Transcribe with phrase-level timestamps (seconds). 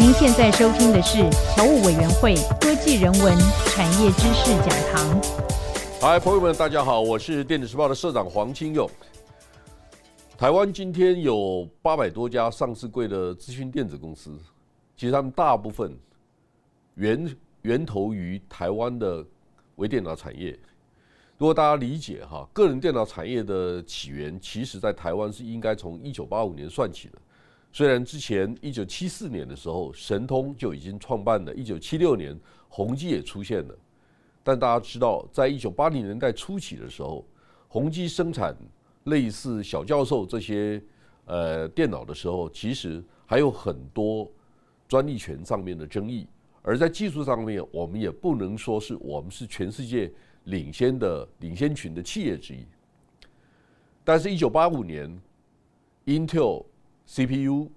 [0.00, 5.20] 您现在收听的是侨务委员会科技人文产业知识讲堂。
[6.00, 8.88] 嗨，朋友们，大家好，我是电子时报的社长黄清勇。
[10.36, 14.38] 台湾今天有八百多家上市柜的资讯电子公司，
[14.96, 15.98] 其实他们大部分
[16.94, 19.26] 源源头于台湾的
[19.76, 20.56] 微电脑产业。
[21.38, 27.18] 如果大家理解哈，个人电脑产业的起源，其实在台湾是应该从一九八五年算起的。
[27.78, 32.36] 虽然之前一九七四年的时候，神通就已经创办了，一九七六年
[32.68, 33.78] 宏基也出现了，
[34.42, 37.24] 但大家知道，在一九八零年代初期的时候，
[37.68, 38.52] 宏基生产
[39.04, 40.82] 类似小教授这些
[41.26, 44.28] 呃电脑的时候，其实还有很多
[44.88, 46.26] 专利权上面的争议，
[46.62, 50.12] 而在技术上面，我们也不能说是我们是全世界
[50.46, 52.66] 领先的领先群的企业之一。
[54.02, 55.16] 但是，一九八五年
[56.06, 56.64] ，Intel
[57.06, 57.70] CPU，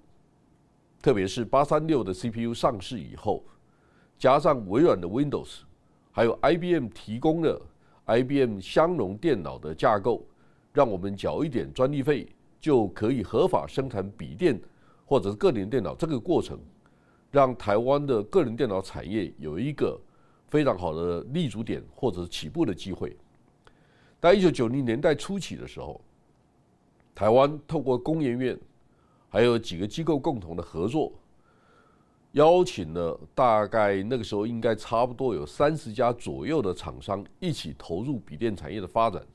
[1.02, 3.44] 特别是八三六的 CPU 上市以后，
[4.20, 5.62] 加上微软的 Windows，
[6.12, 7.60] 还有 IBM 提供的
[8.06, 10.24] IBM 香农电脑的架构，
[10.72, 12.28] 让我们缴一点专利费
[12.60, 14.62] 就可以合法生产笔电
[15.04, 15.96] 或者是个人电脑。
[15.96, 16.60] 这个过程
[17.32, 20.00] 让台湾的个人电脑产业有一个
[20.50, 23.18] 非常好的立足点或者起步的机会。
[24.20, 26.00] 在一九九零年代初期的时候，
[27.16, 28.56] 台湾透过工研院。
[29.32, 31.14] 还有几个机构共同的合作，
[32.34, 39.26] 邀请了大概那个时候应该差不多有三十家左右的厂商一起投入笔电产业的发展。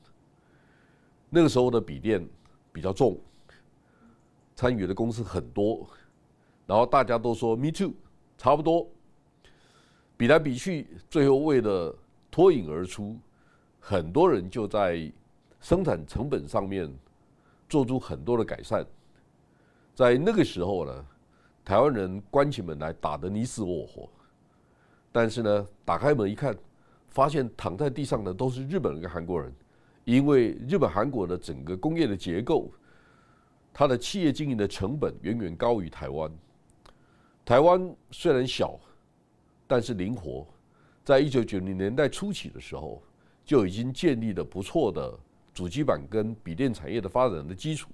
[1.31, 2.23] 那个时候的笔电
[2.71, 3.19] 比较重，
[4.55, 5.85] 参与的公司很多，
[6.67, 7.91] 然后大家都说 “me too”，
[8.37, 8.87] 差不多。
[10.15, 11.93] 比来比去，最后为了
[12.29, 13.17] 脱颖而出，
[13.79, 15.11] 很多人就在
[15.59, 16.87] 生产成本上面
[17.67, 18.85] 做出很多的改善。
[19.97, 21.05] 在那个时候呢，
[21.65, 24.07] 台湾人关起门来打得你死我活，
[25.11, 26.55] 但是呢，打开门一看，
[27.07, 29.51] 发现躺在地上的都是日本人跟韩国人，
[30.03, 32.71] 因为日本韩国的整个工业的结构，
[33.73, 36.31] 它的企业经营的成本远远高于台湾。
[37.43, 38.79] 台湾虽然小，
[39.65, 40.45] 但是灵活，
[41.03, 43.01] 在一九九零年代初期的时候，
[43.43, 45.17] 就已经建立了不错的
[45.55, 47.89] 主机板跟笔电产业的发展的基础。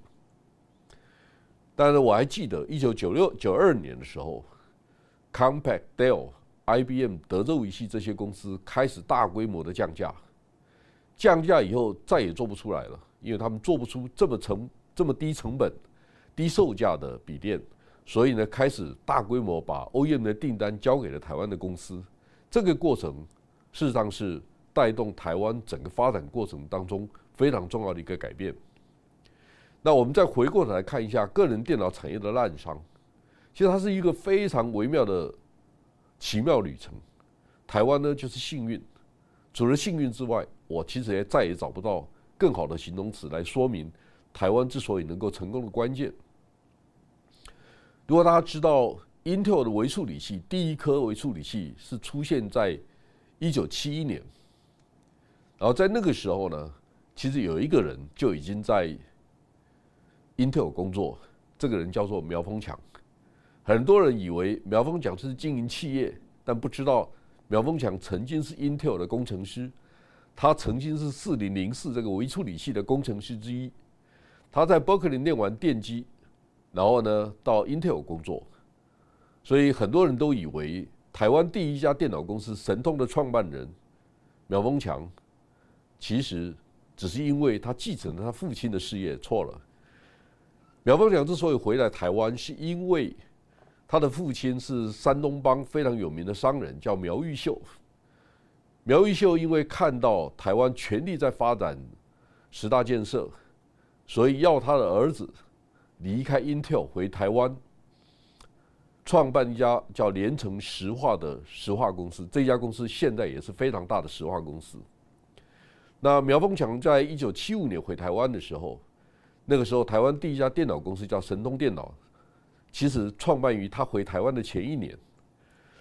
[1.75, 4.45] 但是我还记得，一九九六九二年的时候
[5.33, 6.29] ，Compaq、Dell、
[6.65, 10.13] IBM、德州仪器这些公司开始大规模的降价，
[11.17, 15.73] 降价以后再也做不出来了，因为他们做不出这么成这么低成本、
[16.35, 17.59] 低售价的笔电，
[18.05, 22.03] 所以呢，开始大规模把 OEM 的订单交给了台湾的公司。
[22.51, 23.25] 这个过程
[23.71, 24.39] 事实上是
[24.71, 28.55] 带动台湾整个发展过程当中非常重要的一个改变。
[29.85, 32.77] 那我们再回过头来看一下个人电脑产业的滥觞，
[33.53, 35.31] 其实它是一个非常微妙的
[36.17, 36.93] 奇妙旅程。
[37.67, 38.81] 台湾呢就是幸运，
[39.53, 42.07] 除了幸运之外，我其实也再也找不到
[42.37, 43.91] 更好的形容词来说明
[44.31, 46.13] 台湾之所以能够成功的关键。
[48.07, 52.79] 如果大家知道 Intel 的微处理器第一颗微处理器是出现在
[53.39, 54.21] 一九七一年，
[55.57, 56.73] 然后在那个时候呢，
[57.15, 58.97] 其实有一个人就已经在
[60.37, 61.17] Intel 工作，
[61.57, 62.77] 这个人叫做苗峰强。
[63.63, 66.13] 很多人以为苗峰强是经营企业，
[66.43, 67.09] 但不知道
[67.47, 69.71] 苗峰强曾经是 Intel 的工程师。
[70.35, 73.71] 他曾经是四零零四这个微处理器的工程师之一。
[74.51, 76.05] 他在伯克利念完电机，
[76.71, 78.41] 然后呢到 Intel 工作。
[79.43, 83.69] 所以很多人都以为台湾第一家电脑公司神通的创办人
[84.47, 85.07] 苗峰强，
[85.99, 86.53] 其实
[86.97, 89.61] 只是因为他继承了他父亲的事业，错了。
[90.85, 93.15] 苗峰强之所以回来台湾，是因为
[93.87, 97.57] 他的父亲是山东帮非常有名的商人，叫苗玉秀。
[98.83, 101.79] 苗玉秀因为看到台湾全力在发展
[102.51, 103.29] 十大建设，
[104.05, 105.29] 所以要他的儿子
[105.99, 107.55] 离开 Intel 回台湾，
[109.05, 112.27] 创办一家叫连城石化的石化公司。
[112.29, 114.77] 这家公司现在也是非常大的石化公司。
[116.01, 118.77] 那苗峰强在一九七五年回台湾的时候。
[119.45, 121.93] 那个时候，台湾第一家电脑公司叫神通电脑，
[122.71, 124.97] 其实创办于他回台湾的前一年。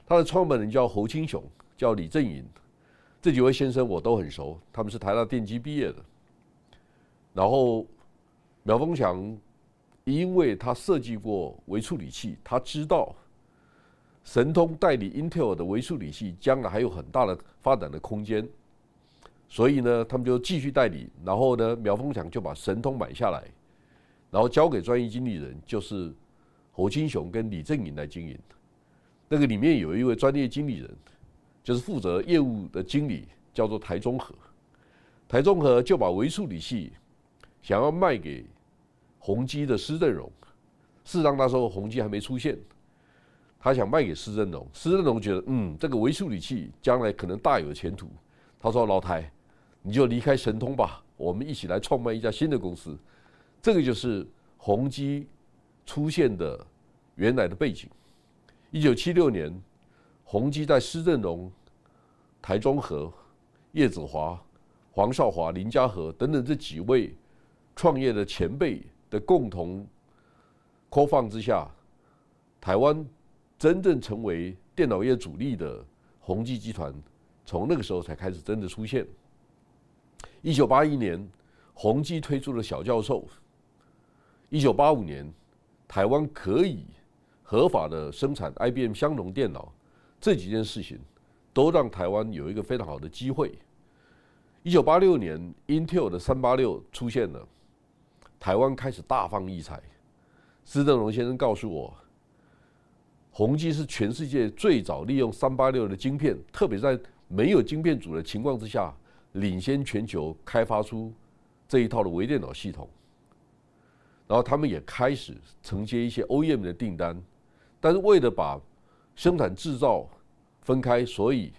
[0.05, 1.43] 他的创办人叫侯清雄，
[1.77, 2.45] 叫李正银，
[3.21, 5.97] 这几位先生我都很熟，他们是台大电机毕业的。
[7.33, 7.87] 然后
[8.65, 9.39] 苗峰强，
[10.05, 13.15] 因为他设计过微处理器，他知道
[14.25, 18.47] 神通代理 Intel 的微处理器将来还有很大的发展的空间。
[19.55, 23.45] 所以呢，他们就继续代理，然后呢，苗峰强就把神通买下来，
[24.31, 26.11] 然后交给专业经理人，就是
[26.71, 28.39] 侯金雄跟李正颖来经营。
[29.29, 30.91] 那个里面有一位专业经理人，
[31.63, 34.35] 就是负责业务的经理，叫做台中和。
[35.29, 36.91] 台中和就把微处理器
[37.61, 38.47] 想要卖给
[39.19, 40.33] 宏基的施正荣。
[41.05, 42.59] 事实上那时候宏基还没出现，
[43.61, 44.67] 他想卖给施正荣。
[44.73, 48.09] 施正荣觉得，嗯，这个微处理器将来可能大有前途。
[48.59, 49.29] 他说：“老台，
[49.83, 52.97] 你就离开神通吧，我们一起来创办一家新的公司。”
[53.61, 54.27] 这个就是
[54.57, 55.27] 宏基
[55.85, 56.67] 出现的
[57.15, 57.89] 原来的背景。
[58.71, 59.53] 一九七六年，
[60.25, 61.51] 宏基在施正荣、
[62.41, 63.13] 台中和、
[63.73, 64.41] 叶子华、
[64.91, 67.15] 黄少华、林家和等等这几位
[67.77, 69.87] 创业的前辈的共同
[70.89, 71.69] 扩放之下，
[72.61, 73.05] 台湾
[73.59, 75.85] 真正成为电脑业主力的
[76.21, 76.95] 宏基集团。
[77.45, 79.07] 从那个时候才开始真的出现。
[80.43, 81.25] 一九八一年，
[81.73, 83.25] 宏基推出了小教授。
[84.49, 85.33] 一九八五年，
[85.87, 86.85] 台湾可以
[87.45, 89.73] 合法的生产 IBM 香农电脑，
[90.21, 90.99] 这几件事情
[91.53, 93.57] 都让台湾有一个非常好的机会。
[94.65, 97.47] 一九八六年，Intel 的三八六出现了，
[98.41, 99.81] 台湾开始大放异彩。
[100.65, 101.97] 施正荣先生告诉我，
[103.31, 106.99] 宏基是全世界最早利用三八六的晶片，特别在
[107.29, 108.93] 没有晶片组的情况之下，
[109.33, 111.13] 领先全球开发出
[111.69, 112.89] 这一套的微电脑系统。
[114.29, 117.21] 然后他们也开始承接一些 OEM 的订单，
[117.81, 118.61] 但是为了把
[119.15, 120.09] 生产制造
[120.63, 121.53] 分开，所以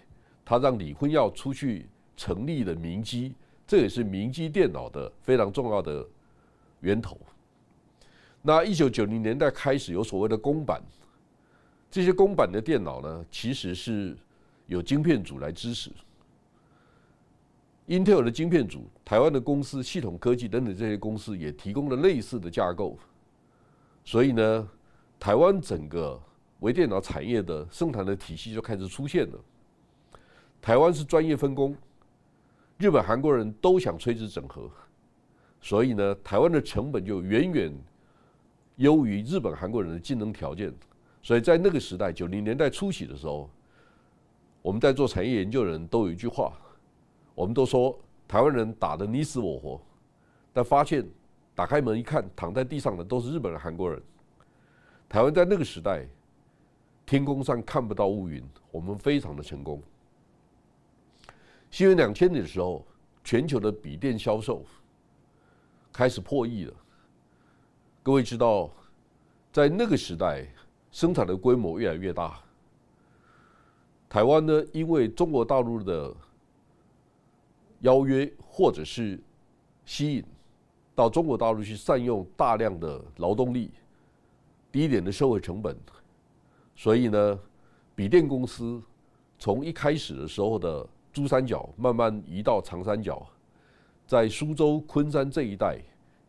[0.44, 1.86] 他让李坤耀出去
[2.16, 3.34] 成立了明基，
[3.66, 6.06] 这也是明基电脑的非常重要的
[6.80, 7.18] 源头。
[8.42, 10.82] 那一九九零年代开始有所谓的公版，
[11.90, 14.16] 这些公版的电脑呢，其实是。
[14.66, 15.90] 有晶片组来支持
[17.86, 22.98] ，Intel 的晶片组、台湾的公司系统科技等等这些公司也提供了类似的架构，
[24.04, 24.68] 所以呢，
[25.18, 26.20] 台湾整个
[26.60, 29.38] 微电脑产业的生产的体系就开始出现了。
[30.60, 31.76] 台湾是专业分工，
[32.78, 34.70] 日本、韩国人都想垂直整合，
[35.60, 37.72] 所以呢，台湾的成本就远远
[38.76, 40.72] 优于日本、韩国人的竞争条件，
[41.22, 43.50] 所以在那个时代，九零年代初期的时候。
[44.62, 46.50] 我们在做产业研究的人都有一句话，
[47.34, 47.98] 我们都说
[48.28, 49.80] 台湾人打得你死我活，
[50.52, 51.04] 但发现
[51.54, 54.00] 打开门一看，躺在地上的都是日本人、韩国人。
[55.08, 56.06] 台湾在那个时代，
[57.04, 59.82] 天空上看不到乌云，我们非常的成功。
[61.70, 62.86] 西元两千年的时候，
[63.22, 64.64] 全球的笔电销售
[65.92, 66.74] 开始破亿了。
[68.02, 68.70] 各位知道，
[69.52, 70.46] 在那个时代，
[70.90, 72.40] 生产的规模越来越大。
[74.08, 76.14] 台湾呢，因为中国大陆的
[77.84, 79.20] 邀约或者是
[79.84, 80.24] 吸引，
[80.94, 83.70] 到中国大陆去善用大量的劳动力，
[84.72, 85.76] 低廉的社会成本，
[86.74, 87.38] 所以呢，
[87.94, 88.82] 笔电公司
[89.38, 93.26] 从一开始的时候的珠三角慢慢移到长三角，
[94.06, 95.78] 在苏州、昆山这一带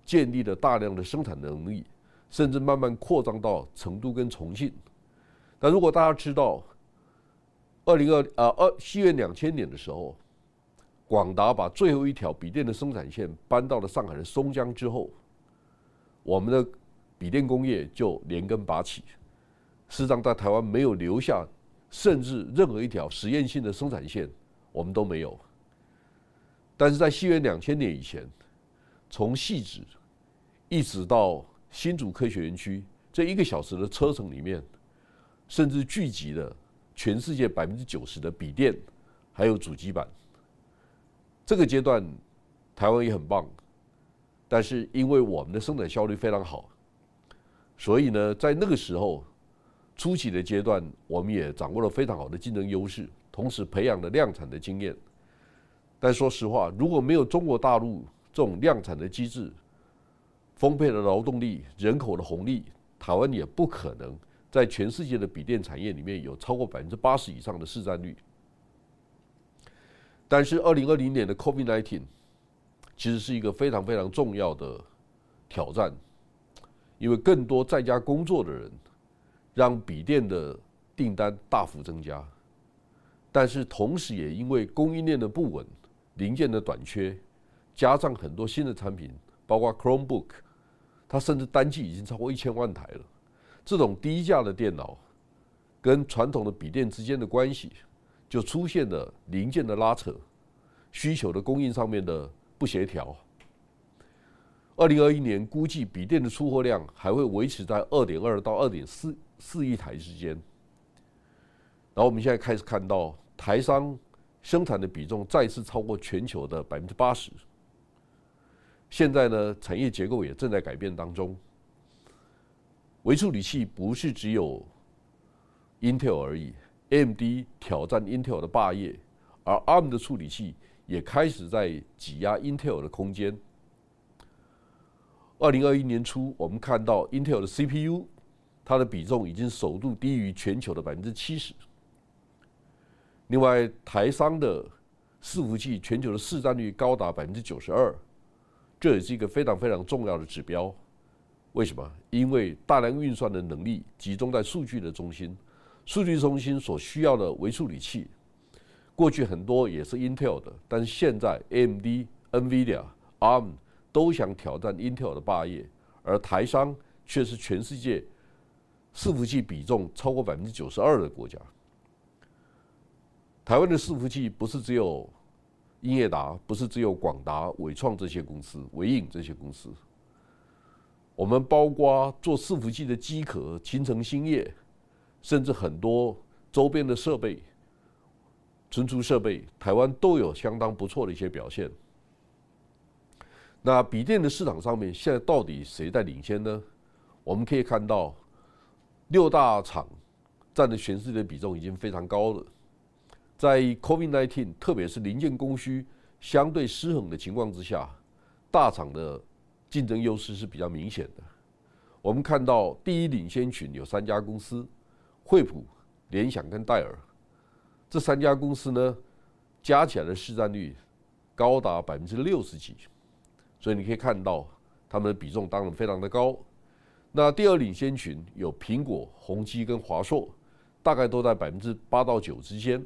[0.04, 1.86] 建立了大量的生产能力，
[2.30, 4.74] 甚至慢慢扩张到成都跟重庆。
[5.58, 6.62] 但如果大家知道，
[7.86, 10.14] 二零二啊二西元两千年的时候，
[11.08, 15.10] 广达把最后一条笔电的生产线搬到了上海的松江之后，
[16.24, 16.70] 我们的
[17.18, 19.04] 笔电工业就连根拔起。
[19.88, 21.46] 事实上，在台湾没有留下
[21.90, 24.30] 甚至任何一条实验性的生产线，
[24.72, 25.38] 我们都没有。
[26.76, 28.28] 但是在西元两千年以前，
[29.10, 29.82] 从细致
[30.70, 34.62] 一直到新竹科学园区这一个小时的车程里面，
[35.48, 36.56] 甚至聚集了。
[36.98, 38.74] 全世界百分之九十的笔电
[39.34, 40.08] 还有主机板，
[41.46, 42.04] 这个阶段
[42.76, 43.48] 台湾也很棒，
[44.48, 46.68] 但是因为我们的生产效率非常好，
[47.78, 49.24] 所以呢，在那个时候
[49.96, 54.96] 初期的阶段，我们也掌握了非常好的竞争优势，同时培养了量产的经验。
[56.00, 59.52] 但说实话，如果没有中国大陆这种量产的机制、
[60.56, 62.64] 丰沛的劳动力、人口的红利，
[62.98, 64.18] 台湾也不可能。
[64.52, 68.16] 在全世界的笔电产业里面有超过百分之八十以上的市占率，
[70.38, 72.02] 但是二零二零年的 COVID-19
[72.98, 74.78] 其实是一个非常非常重要的
[75.48, 75.90] 挑战，
[76.98, 78.70] 因为更多在家工作的人
[79.54, 80.60] 让笔电的
[80.94, 82.22] 订单大幅增加，
[83.32, 85.66] 但是同时也因为供应链的不稳、
[86.16, 87.18] 零件的短缺，
[87.74, 89.10] 加上很多新的产品，
[89.48, 90.26] 包括 Chromebook，
[91.08, 93.02] 它甚至单季已经超过一千万台了。
[93.64, 94.98] 这种低价的电脑
[95.80, 97.72] 跟传统的笔电之间的关系，
[98.36, 100.14] 就出现了零件的拉扯、
[100.92, 103.16] 需求的供应上面的不协调。
[104.76, 110.32] 二零二一年估计笔电的出货量还会维持在二点二到二点四四亿台之间。
[111.94, 113.98] 然后我们现在开始看到台商
[114.42, 117.32] 生产的比重再次超过全球的百分之八十。
[118.90, 121.34] 现在呢，产业结构也正在改变当中。
[123.04, 124.62] 微处理器不是只有
[125.80, 126.54] Intel 而已
[126.90, 129.00] ，AMD 挑战 Intel 的霸业，
[129.44, 133.38] 而 ARM 的处理器也开始在挤压 Intel 的空间。
[135.38, 138.08] 二零二一年初，我们看到 Intel 的 CPU，
[138.64, 141.54] 它的比重已经首度低于全球的百分之七十。
[143.28, 144.64] 另外，台商的
[145.22, 147.94] 伺服器全球的市占率高达百分之九十二，
[148.80, 150.74] 这也是一个非常非常重要的指标。
[151.54, 151.92] 为什么？
[152.12, 155.36] 因为大量运算的能力集中在数据的中心，
[155.86, 158.08] 数据中心所需要的微处理器，
[158.96, 162.84] 过去很多也是 Intel 的，但是现在 AMD、NVIDIA、
[163.20, 163.52] ARM
[163.92, 165.64] 都想挑战 Intel 的霸业，
[166.04, 166.76] 而台商
[167.06, 168.04] 却是全世界
[168.96, 171.38] 伺服器比重超过百分之九十二的国家。
[173.46, 175.08] 台湾的伺服器不是只有
[175.82, 179.70] 英业达，不是只有广达、伟创这些公司、伟影这些公司。
[181.16, 184.52] 我们包括做伺服器的机壳、秦城兴业，
[185.26, 186.16] 甚至很多
[186.52, 187.42] 周边的设备、
[188.70, 191.68] 存储设备，台湾都有相当不错的一些表现。
[193.64, 196.62] 那笔电的市场上面，现在到底谁在领先呢？
[197.24, 198.14] 我们可以看到，
[199.08, 199.88] 六大厂
[200.54, 202.46] 占的全世界的比重已经非常高了。
[203.36, 205.88] 在 COVID-19，特别是零件供需
[206.20, 207.90] 相对失衡的情况之下，
[208.52, 209.20] 大厂的
[209.72, 211.24] 竞争优势是比较明显的。
[212.04, 214.64] 我们看到第一领先群有三家公司：
[215.26, 215.66] 惠普、
[216.12, 216.98] 联想跟戴尔。
[217.90, 218.96] 这三家公司呢，
[219.62, 220.76] 加起来的市占率
[221.34, 222.76] 高达百分之六十几，
[223.60, 224.48] 所以你可以看到
[224.88, 226.38] 他们的比重当然非常的高。
[227.12, 230.30] 那第二领先群有苹果、宏基跟华硕，
[230.84, 232.86] 大概都在百分之八到九之间。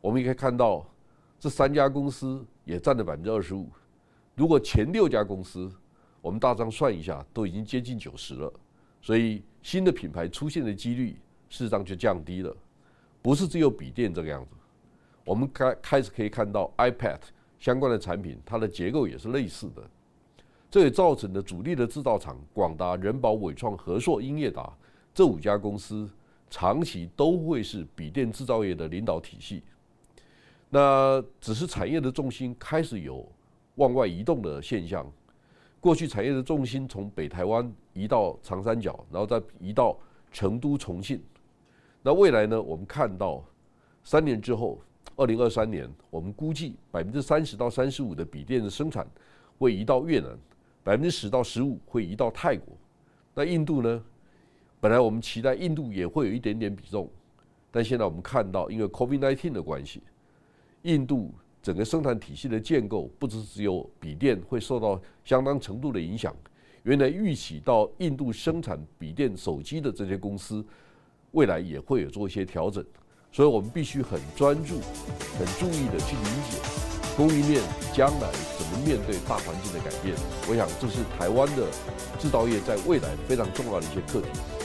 [0.00, 0.84] 我们也可以看到，
[1.38, 3.68] 这三家公司也占了百分之二十五。
[4.34, 5.70] 如果前六家公司，
[6.20, 8.52] 我们大张算一下，都已经接近九十了，
[9.00, 11.16] 所以新的品牌出现的几率
[11.52, 12.56] 事实上就降低了。
[13.20, 14.56] 不是只有笔电这个样子，
[15.26, 17.20] 我们开开始可以看到 iPad
[17.60, 19.82] 相关的产品，它的结构也是类似的。
[20.70, 24.72] 这也造成了主力的制造厂广达、人保、伟创、和硕、英业达
[25.12, 26.08] 这五家公司，
[26.48, 29.62] 长期都会是笔电制造业的领导体系。
[30.70, 33.30] 那只是产业的重心开始有
[33.74, 35.06] 往外移动的现象。
[35.80, 39.96] 过去产业的重心从北台湾移到长三角，然后再移到
[40.32, 41.22] 成都、重庆。
[42.02, 42.60] 那未来呢？
[42.60, 43.44] 我们看到
[44.02, 44.80] 三年之后，
[45.14, 49.06] 二零二三年，我们估计百分之三十到三十五的笔电的生产
[49.58, 50.36] 会移到越南，
[50.82, 52.76] 百分之十到十五会移到泰国。
[53.34, 54.02] 那印度呢？
[54.80, 57.08] 本来我们期待印度也会有一点点比重，
[57.70, 60.02] 但现在我们看到，因为 COVID-19 的关系。
[60.82, 61.32] 印度
[61.62, 66.34] 整个生产体系的建构，不只只有笔电会受到相当程度的影响。
[66.82, 70.66] 原来预期到印度生产笔电、手机的这些公司，
[71.32, 72.84] 未来也会有做一些调整。
[73.32, 74.74] 所以我们必须很专注、
[75.38, 76.58] 很注意的去理解
[77.16, 77.62] 供应链
[77.94, 80.14] 将来怎么面对大环境的改变。
[80.48, 81.66] 我想这是台湾的
[82.18, 84.61] 制造业在未来非常重要的一些课题。